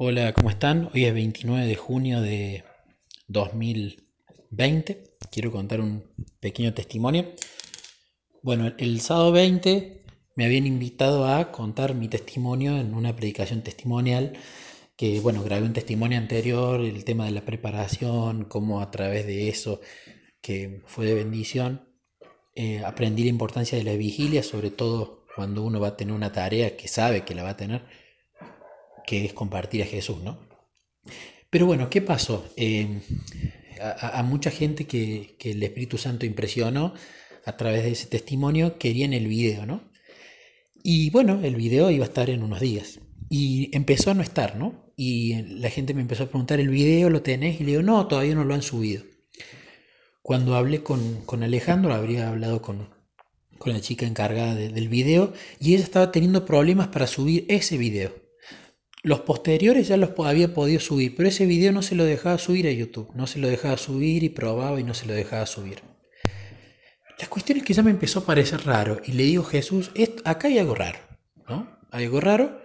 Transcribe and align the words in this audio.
Hola, 0.00 0.32
¿cómo 0.32 0.48
están? 0.48 0.90
Hoy 0.94 1.06
es 1.06 1.12
29 1.12 1.66
de 1.66 1.74
junio 1.74 2.20
de 2.20 2.62
2020. 3.26 5.02
Quiero 5.32 5.50
contar 5.50 5.80
un 5.80 6.04
pequeño 6.38 6.72
testimonio. 6.72 7.32
Bueno, 8.40 8.72
el 8.78 9.00
sábado 9.00 9.32
20 9.32 10.04
me 10.36 10.44
habían 10.44 10.68
invitado 10.68 11.26
a 11.26 11.50
contar 11.50 11.96
mi 11.96 12.06
testimonio 12.06 12.78
en 12.78 12.94
una 12.94 13.16
predicación 13.16 13.62
testimonial 13.62 14.34
que, 14.96 15.18
bueno, 15.18 15.42
grabé 15.42 15.66
un 15.66 15.72
testimonio 15.72 16.16
anterior, 16.16 16.80
el 16.80 17.02
tema 17.02 17.24
de 17.24 17.32
la 17.32 17.44
preparación, 17.44 18.44
cómo 18.44 18.80
a 18.80 18.92
través 18.92 19.26
de 19.26 19.48
eso, 19.48 19.80
que 20.40 20.80
fue 20.86 21.06
de 21.06 21.14
bendición, 21.14 21.88
eh, 22.54 22.84
aprendí 22.84 23.24
la 23.24 23.30
importancia 23.30 23.76
de 23.76 23.82
la 23.82 23.94
vigilia, 23.94 24.44
sobre 24.44 24.70
todo 24.70 25.24
cuando 25.34 25.64
uno 25.64 25.80
va 25.80 25.88
a 25.88 25.96
tener 25.96 26.14
una 26.14 26.30
tarea 26.30 26.76
que 26.76 26.86
sabe 26.86 27.24
que 27.24 27.34
la 27.34 27.42
va 27.42 27.50
a 27.50 27.56
tener 27.56 28.07
que 29.08 29.24
es 29.24 29.32
compartir 29.32 29.82
a 29.82 29.86
Jesús, 29.86 30.18
¿no? 30.22 30.38
Pero 31.48 31.64
bueno, 31.64 31.88
¿qué 31.88 32.02
pasó? 32.02 32.44
Eh, 32.56 33.00
a, 33.80 34.22
mucha 34.22 34.50
gente 34.50 34.84
que, 34.84 35.36
el 35.40 35.62
Espíritu 35.62 35.96
Santo 35.96 36.26
impresionó 36.26 36.92
a 37.46 37.56
través 37.56 37.84
de 37.84 37.92
ese 37.92 38.06
testimonio 38.06 38.76
querían 38.76 39.14
el 39.14 39.26
video, 39.26 39.64
¿no? 39.64 39.90
Y 40.82 41.08
bueno, 41.08 41.40
el 41.42 41.56
video 41.56 41.90
iba 41.90 42.04
a 42.04 42.08
estar 42.08 42.28
en 42.28 42.42
unos 42.42 42.60
días. 42.60 43.00
Y 43.30 43.74
empezó 43.74 44.10
a 44.10 44.14
no 44.14 44.22
estar, 44.22 44.56
¿no? 44.56 44.92
Y 44.94 45.42
la 45.42 45.70
gente 45.70 45.94
me 45.94 46.02
empezó 46.02 46.24
a 46.24 46.28
preguntar, 46.28 46.60
¿el 46.60 46.68
video 46.68 47.08
lo 47.08 47.22
tenés? 47.22 47.62
Y 47.62 47.64
le 47.64 47.70
digo, 47.70 47.82
no, 47.82 48.06
todavía 48.08 48.34
no 48.34 48.44
lo 48.44 48.52
han 48.52 48.62
subido. 48.62 49.04
Cuando 50.20 50.54
hablé 50.54 50.82
con, 50.82 51.24
con 51.24 51.42
Alejandro, 51.42 51.94
habría 51.94 52.28
hablado 52.28 52.60
con, 52.60 52.90
con 53.56 53.72
la 53.72 53.80
chica 53.80 54.06
encargada 54.06 54.54
del 54.54 54.88
video, 54.90 55.32
y 55.58 55.74
ella 55.74 55.84
estaba 55.84 56.12
teniendo 56.12 56.44
problemas 56.44 56.88
para 56.88 57.06
subir 57.06 57.46
ese 57.48 57.78
video. 57.78 58.27
Los 59.02 59.20
posteriores 59.20 59.88
ya 59.88 59.96
los 59.96 60.10
había 60.18 60.52
podido 60.52 60.80
subir, 60.80 61.14
pero 61.16 61.28
ese 61.28 61.46
video 61.46 61.72
no 61.72 61.82
se 61.82 61.94
lo 61.94 62.04
dejaba 62.04 62.38
subir 62.38 62.66
a 62.66 62.72
YouTube. 62.72 63.10
No 63.14 63.26
se 63.26 63.38
lo 63.38 63.48
dejaba 63.48 63.76
subir 63.76 64.24
y 64.24 64.28
probaba 64.28 64.80
y 64.80 64.84
no 64.84 64.94
se 64.94 65.06
lo 65.06 65.14
dejaba 65.14 65.46
subir. 65.46 65.82
La 67.18 67.26
cuestión 67.28 67.58
es 67.58 67.64
que 67.64 67.74
ya 67.74 67.82
me 67.82 67.90
empezó 67.90 68.20
a 68.20 68.24
parecer 68.26 68.64
raro 68.64 69.00
y 69.04 69.12
le 69.12 69.24
digo, 69.24 69.44
Jesús, 69.44 69.90
acá 70.24 70.48
hay 70.48 70.58
algo 70.58 70.74
raro, 70.74 70.98
¿no? 71.48 71.68
Hay 71.90 72.04
algo 72.04 72.20
raro. 72.20 72.60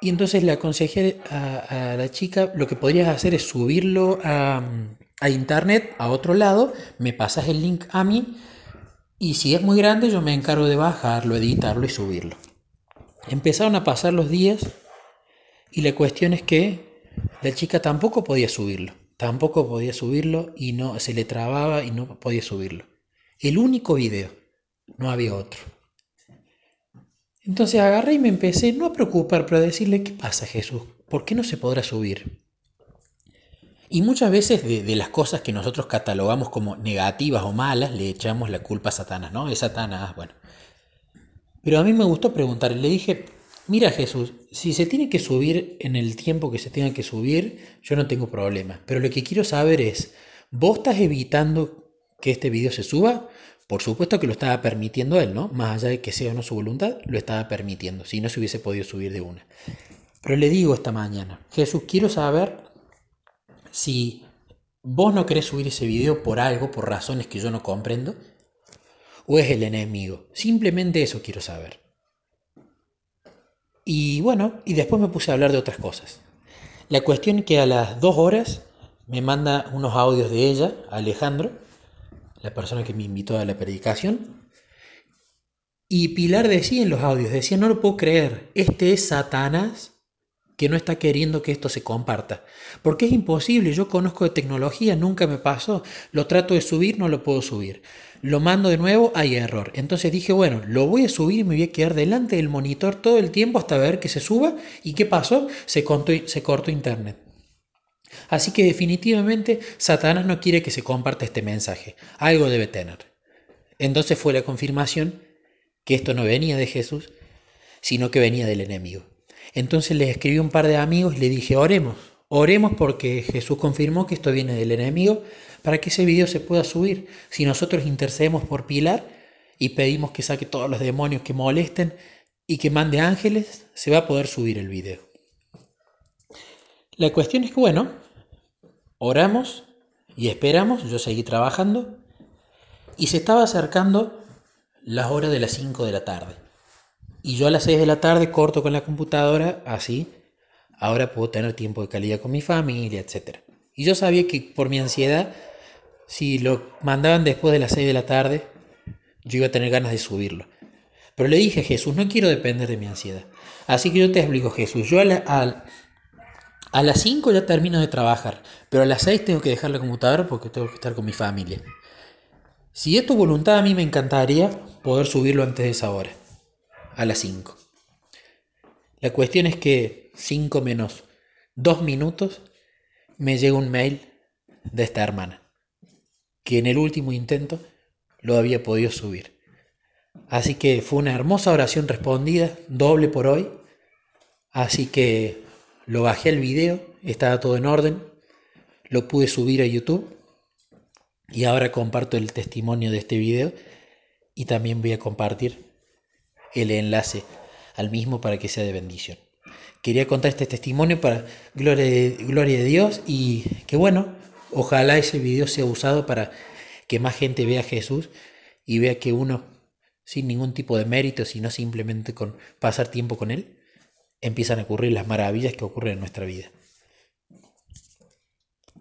Y 0.00 0.08
entonces 0.08 0.42
le 0.42 0.52
aconsejé 0.52 1.20
a, 1.30 1.94
la 1.96 2.10
chica, 2.10 2.52
lo 2.56 2.66
que 2.66 2.74
podrías 2.74 3.08
hacer 3.08 3.34
es 3.34 3.46
subirlo 3.46 4.18
a, 4.24 4.62
a 5.20 5.28
internet, 5.28 5.94
a 5.98 6.08
otro 6.08 6.34
lado, 6.34 6.72
me 6.98 7.12
pasas 7.12 7.48
el 7.48 7.60
link 7.60 7.84
a 7.90 8.02
mí 8.02 8.38
y 9.18 9.34
si 9.34 9.54
es 9.54 9.60
muy 9.60 9.76
grande 9.76 10.10
yo 10.10 10.22
me 10.22 10.32
encargo 10.32 10.64
de 10.64 10.76
bajarlo, 10.76 11.36
editarlo 11.36 11.84
y 11.84 11.90
subirlo. 11.90 12.36
Empezaron 13.28 13.76
a 13.76 13.84
pasar 13.84 14.14
los 14.14 14.30
días 14.30 14.66
y 15.70 15.82
la 15.82 15.94
cuestión 15.94 16.32
es 16.32 16.42
que 16.42 17.04
la 17.42 17.54
chica 17.54 17.80
tampoco 17.80 18.24
podía 18.24 18.48
subirlo, 18.48 18.92
tampoco 19.16 19.68
podía 19.68 19.92
subirlo 19.92 20.52
y 20.56 20.72
no 20.72 20.98
se 20.98 21.14
le 21.14 21.24
trababa 21.24 21.84
y 21.84 21.90
no 21.90 22.18
podía 22.18 22.42
subirlo. 22.42 22.84
El 23.38 23.58
único 23.58 23.94
video, 23.94 24.30
no 24.96 25.10
había 25.10 25.34
otro. 25.34 25.60
Entonces 27.44 27.80
agarré 27.80 28.14
y 28.14 28.18
me 28.18 28.28
empecé 28.28 28.72
no 28.72 28.86
a 28.86 28.92
preocupar, 28.92 29.46
pero 29.46 29.58
a 29.58 29.60
decirle, 29.60 30.02
¿qué 30.02 30.12
pasa 30.12 30.46
Jesús? 30.46 30.82
¿Por 31.08 31.24
qué 31.24 31.34
no 31.34 31.42
se 31.42 31.56
podrá 31.56 31.82
subir? 31.82 32.42
Y 33.88 34.02
muchas 34.02 34.30
veces 34.30 34.62
de, 34.62 34.82
de, 34.84 34.96
las 34.96 35.08
cosas 35.08 35.40
que 35.40 35.52
nosotros 35.52 35.86
catalogamos 35.86 36.50
como 36.50 36.76
negativas 36.76 37.42
o 37.42 37.52
malas 37.52 37.90
le 37.92 38.08
echamos 38.08 38.50
la 38.50 38.62
culpa 38.62 38.90
a 38.90 38.92
Satanás, 38.92 39.32
¿no? 39.32 39.48
Es 39.48 39.60
Satanás, 39.60 40.14
bueno. 40.14 40.32
Pero 41.62 41.78
a 41.78 41.82
mí 41.82 41.92
me 41.92 42.04
gustó 42.04 42.32
preguntarle, 42.32 42.80
le 42.80 42.88
dije, 42.88 43.24
Mira 43.70 43.92
Jesús, 43.92 44.32
si 44.50 44.72
se 44.72 44.84
tiene 44.84 45.08
que 45.08 45.20
subir 45.20 45.76
en 45.78 45.94
el 45.94 46.16
tiempo 46.16 46.50
que 46.50 46.58
se 46.58 46.70
tenga 46.70 46.92
que 46.92 47.04
subir, 47.04 47.78
yo 47.84 47.94
no 47.94 48.08
tengo 48.08 48.28
problema. 48.28 48.80
Pero 48.84 48.98
lo 48.98 49.08
que 49.10 49.22
quiero 49.22 49.44
saber 49.44 49.80
es, 49.80 50.12
¿vos 50.50 50.78
estás 50.78 50.98
evitando 50.98 51.88
que 52.20 52.32
este 52.32 52.50
video 52.50 52.72
se 52.72 52.82
suba? 52.82 53.28
Por 53.68 53.80
supuesto 53.80 54.18
que 54.18 54.26
lo 54.26 54.32
estaba 54.32 54.60
permitiendo 54.60 55.20
él, 55.20 55.34
¿no? 55.34 55.50
Más 55.54 55.76
allá 55.76 55.90
de 55.90 56.00
que 56.00 56.10
sea 56.10 56.32
o 56.32 56.34
no 56.34 56.42
su 56.42 56.56
voluntad, 56.56 56.96
lo 57.04 57.16
estaba 57.16 57.46
permitiendo, 57.46 58.04
si 58.04 58.20
no 58.20 58.28
se 58.28 58.40
hubiese 58.40 58.58
podido 58.58 58.82
subir 58.82 59.12
de 59.12 59.20
una. 59.20 59.46
Pero 60.20 60.34
le 60.34 60.50
digo 60.50 60.74
esta 60.74 60.90
mañana, 60.90 61.38
Jesús, 61.52 61.84
quiero 61.86 62.08
saber 62.08 62.56
si 63.70 64.24
vos 64.82 65.14
no 65.14 65.26
querés 65.26 65.44
subir 65.44 65.68
ese 65.68 65.86
video 65.86 66.24
por 66.24 66.40
algo, 66.40 66.72
por 66.72 66.88
razones 66.88 67.28
que 67.28 67.38
yo 67.38 67.52
no 67.52 67.62
comprendo, 67.62 68.16
o 69.26 69.38
es 69.38 69.48
el 69.48 69.62
enemigo. 69.62 70.26
Simplemente 70.32 71.04
eso 71.04 71.22
quiero 71.22 71.40
saber. 71.40 71.89
Y 73.84 74.20
bueno, 74.20 74.60
y 74.64 74.74
después 74.74 75.00
me 75.00 75.08
puse 75.08 75.30
a 75.30 75.34
hablar 75.34 75.52
de 75.52 75.58
otras 75.58 75.78
cosas. 75.78 76.20
La 76.88 77.02
cuestión 77.02 77.40
es 77.40 77.44
que 77.44 77.60
a 77.60 77.66
las 77.66 78.00
dos 78.00 78.16
horas 78.18 78.62
me 79.06 79.22
manda 79.22 79.70
unos 79.72 79.94
audios 79.94 80.30
de 80.30 80.48
ella, 80.48 80.74
Alejandro, 80.90 81.52
la 82.42 82.54
persona 82.54 82.84
que 82.84 82.94
me 82.94 83.04
invitó 83.04 83.38
a 83.38 83.44
la 83.44 83.56
predicación. 83.56 84.48
Y 85.88 86.08
Pilar 86.08 86.48
decía 86.48 86.82
en 86.82 86.90
los 86.90 87.00
audios, 87.00 87.32
decía, 87.32 87.56
no 87.56 87.68
lo 87.68 87.80
puedo 87.80 87.96
creer, 87.96 88.50
este 88.54 88.92
es 88.92 89.08
Satanás 89.08 89.99
que 90.60 90.68
no 90.68 90.76
está 90.76 90.96
queriendo 90.96 91.40
que 91.40 91.52
esto 91.52 91.70
se 91.70 91.82
comparta. 91.82 92.44
Porque 92.82 93.06
es 93.06 93.12
imposible, 93.12 93.72
yo 93.72 93.88
conozco 93.88 94.24
de 94.24 94.30
tecnología, 94.30 94.94
nunca 94.94 95.26
me 95.26 95.38
pasó, 95.38 95.82
lo 96.12 96.26
trato 96.26 96.52
de 96.52 96.60
subir, 96.60 96.98
no 96.98 97.08
lo 97.08 97.22
puedo 97.22 97.40
subir. 97.40 97.80
Lo 98.20 98.40
mando 98.40 98.68
de 98.68 98.76
nuevo, 98.76 99.10
hay 99.14 99.36
error. 99.36 99.72
Entonces 99.74 100.12
dije, 100.12 100.34
bueno, 100.34 100.60
lo 100.66 100.86
voy 100.86 101.06
a 101.06 101.08
subir 101.08 101.38
y 101.38 101.44
me 101.44 101.54
voy 101.54 101.62
a 101.62 101.72
quedar 101.72 101.94
delante 101.94 102.36
del 102.36 102.50
monitor 102.50 102.96
todo 102.96 103.16
el 103.16 103.30
tiempo 103.30 103.58
hasta 103.58 103.78
ver 103.78 104.00
que 104.00 104.10
se 104.10 104.20
suba. 104.20 104.54
¿Y 104.84 104.92
qué 104.92 105.06
pasó? 105.06 105.48
Se 105.64 105.82
cortó, 105.82 106.12
se 106.26 106.42
cortó 106.42 106.70
internet. 106.70 107.16
Así 108.28 108.50
que 108.50 108.62
definitivamente 108.62 109.60
Satanás 109.78 110.26
no 110.26 110.40
quiere 110.40 110.62
que 110.62 110.70
se 110.70 110.82
comparta 110.82 111.24
este 111.24 111.40
mensaje. 111.40 111.96
Algo 112.18 112.50
debe 112.50 112.66
tener. 112.66 112.98
Entonces 113.78 114.18
fue 114.18 114.34
la 114.34 114.42
confirmación 114.42 115.22
que 115.84 115.94
esto 115.94 116.12
no 116.12 116.24
venía 116.24 116.58
de 116.58 116.66
Jesús, 116.66 117.14
sino 117.80 118.10
que 118.10 118.20
venía 118.20 118.44
del 118.44 118.60
enemigo. 118.60 119.06
Entonces 119.54 119.96
le 119.96 120.10
escribí 120.10 120.38
a 120.38 120.42
un 120.42 120.50
par 120.50 120.66
de 120.66 120.76
amigos 120.76 121.16
y 121.16 121.20
le 121.20 121.28
dije, 121.28 121.56
oremos, 121.56 121.96
oremos 122.28 122.72
porque 122.76 123.22
Jesús 123.22 123.58
confirmó 123.58 124.06
que 124.06 124.14
esto 124.14 124.32
viene 124.32 124.54
del 124.54 124.72
enemigo 124.72 125.22
para 125.62 125.78
que 125.78 125.90
ese 125.90 126.04
video 126.04 126.26
se 126.26 126.40
pueda 126.40 126.64
subir. 126.64 127.08
Si 127.28 127.44
nosotros 127.44 127.86
intercedemos 127.86 128.44
por 128.44 128.66
Pilar 128.66 129.04
y 129.58 129.70
pedimos 129.70 130.12
que 130.12 130.22
saque 130.22 130.46
todos 130.46 130.70
los 130.70 130.80
demonios 130.80 131.22
que 131.22 131.32
molesten 131.32 131.94
y 132.46 132.58
que 132.58 132.70
mande 132.70 133.00
ángeles, 133.00 133.66
se 133.74 133.90
va 133.90 133.98
a 133.98 134.06
poder 134.06 134.26
subir 134.26 134.58
el 134.58 134.68
video. 134.68 135.00
La 136.96 137.12
cuestión 137.12 137.44
es 137.44 137.50
que, 137.50 137.60
bueno, 137.60 137.90
oramos 138.98 139.64
y 140.16 140.28
esperamos, 140.28 140.88
yo 140.90 140.98
seguí 140.98 141.22
trabajando 141.22 141.96
y 142.96 143.06
se 143.06 143.16
estaba 143.16 143.42
acercando 143.42 144.22
la 144.82 145.08
hora 145.10 145.28
de 145.28 145.40
las 145.40 145.52
5 145.52 145.86
de 145.86 145.92
la 145.92 146.04
tarde. 146.04 146.34
Y 147.22 147.36
yo 147.36 147.46
a 147.46 147.50
las 147.50 147.64
6 147.64 147.78
de 147.78 147.86
la 147.86 148.00
tarde 148.00 148.30
corto 148.30 148.62
con 148.62 148.72
la 148.72 148.82
computadora, 148.82 149.62
así, 149.66 150.08
ahora 150.78 151.12
puedo 151.12 151.30
tener 151.30 151.52
tiempo 151.52 151.82
de 151.82 151.88
calidad 151.88 152.20
con 152.20 152.30
mi 152.30 152.40
familia, 152.40 153.00
etc. 153.00 153.38
Y 153.74 153.84
yo 153.84 153.94
sabía 153.94 154.26
que 154.26 154.52
por 154.54 154.68
mi 154.68 154.78
ansiedad, 154.78 155.32
si 156.06 156.38
lo 156.38 156.70
mandaban 156.82 157.24
después 157.24 157.52
de 157.52 157.58
las 157.58 157.72
6 157.72 157.86
de 157.86 157.92
la 157.92 158.06
tarde, 158.06 158.42
yo 159.24 159.38
iba 159.38 159.46
a 159.46 159.50
tener 159.50 159.70
ganas 159.70 159.92
de 159.92 159.98
subirlo. 159.98 160.46
Pero 161.14 161.28
le 161.28 161.36
dije, 161.36 161.62
Jesús, 161.62 161.94
no 161.94 162.08
quiero 162.08 162.28
depender 162.28 162.68
de 162.68 162.78
mi 162.78 162.86
ansiedad. 162.86 163.24
Así 163.66 163.92
que 163.92 163.98
yo 163.98 164.10
te 164.10 164.20
explico, 164.20 164.50
Jesús, 164.50 164.88
yo 164.88 165.00
a, 165.00 165.64
a 166.72 166.82
las 166.82 167.02
5 167.02 167.32
ya 167.32 167.44
termino 167.44 167.80
de 167.80 167.88
trabajar, 167.88 168.42
pero 168.70 168.82
a 168.82 168.86
las 168.86 169.02
6 169.02 169.26
tengo 169.26 169.42
que 169.42 169.50
dejar 169.50 169.70
la 169.70 169.78
computadora 169.78 170.26
porque 170.26 170.48
tengo 170.48 170.68
que 170.68 170.74
estar 170.74 170.94
con 170.94 171.04
mi 171.04 171.12
familia. 171.12 171.60
Si 172.72 172.96
es 172.96 173.04
tu 173.04 173.14
voluntad, 173.14 173.58
a 173.58 173.62
mí 173.62 173.74
me 173.74 173.82
encantaría 173.82 174.48
poder 174.82 175.06
subirlo 175.06 175.42
antes 175.42 175.64
de 175.64 175.70
esa 175.70 175.90
hora 175.90 176.10
a 176.96 177.04
las 177.04 177.18
5. 177.18 177.56
La 179.00 179.12
cuestión 179.12 179.46
es 179.46 179.56
que 179.56 180.10
5 180.14 180.60
menos 180.60 181.04
2 181.54 181.82
minutos 181.82 182.42
me 183.16 183.38
llega 183.38 183.56
un 183.56 183.70
mail 183.70 184.00
de 184.64 184.82
esta 184.82 185.02
hermana, 185.02 185.42
que 186.44 186.58
en 186.58 186.66
el 186.66 186.78
último 186.78 187.12
intento 187.12 187.60
lo 188.20 188.36
había 188.36 188.62
podido 188.62 188.90
subir. 188.90 189.38
Así 190.28 190.54
que 190.54 190.82
fue 190.82 190.98
una 190.98 191.14
hermosa 191.14 191.52
oración 191.52 191.88
respondida, 191.88 192.56
doble 192.68 193.08
por 193.08 193.26
hoy. 193.26 193.48
Así 194.50 194.86
que 194.86 195.42
lo 195.86 196.02
bajé 196.02 196.30
al 196.30 196.38
video, 196.38 196.80
estaba 197.02 197.40
todo 197.40 197.56
en 197.56 197.66
orden, 197.66 198.02
lo 198.88 199.08
pude 199.08 199.28
subir 199.28 199.62
a 199.62 199.66
YouTube 199.66 200.16
y 201.28 201.44
ahora 201.44 201.72
comparto 201.72 202.16
el 202.16 202.32
testimonio 202.32 202.90
de 202.90 202.98
este 202.98 203.18
video 203.18 203.52
y 204.34 204.46
también 204.46 204.82
voy 204.82 204.92
a 204.92 204.98
compartir 204.98 205.69
el 206.54 206.70
enlace 206.70 207.24
al 207.76 207.90
mismo 207.90 208.20
para 208.20 208.38
que 208.38 208.48
sea 208.48 208.64
de 208.64 208.72
bendición. 208.72 209.18
Quería 209.82 210.06
contar 210.06 210.30
este 210.30 210.46
testimonio 210.46 211.00
para 211.00 211.24
gloria 211.54 211.84
de, 211.84 212.16
gloria 212.20 212.58
de 212.58 212.64
Dios 212.64 213.02
y 213.06 213.44
que 213.66 213.76
bueno, 213.76 214.14
ojalá 214.52 214.98
ese 214.98 215.18
video 215.18 215.46
sea 215.46 215.64
usado 215.64 216.06
para 216.06 216.32
que 216.86 216.98
más 216.98 217.16
gente 217.16 217.46
vea 217.46 217.60
a 217.60 217.64
Jesús 217.64 218.10
y 218.66 218.78
vea 218.78 218.98
que 218.98 219.12
uno, 219.12 219.44
sin 220.04 220.26
ningún 220.26 220.52
tipo 220.52 220.76
de 220.76 220.84
mérito, 220.84 221.24
sino 221.24 221.50
simplemente 221.50 222.14
con 222.14 222.36
pasar 222.58 222.88
tiempo 222.88 223.16
con 223.16 223.30
Él, 223.30 223.56
empiezan 224.20 224.58
a 224.58 224.62
ocurrir 224.62 224.92
las 224.92 225.06
maravillas 225.06 225.54
que 225.54 225.64
ocurren 225.64 225.94
en 225.94 226.00
nuestra 226.00 226.26
vida. 226.26 226.50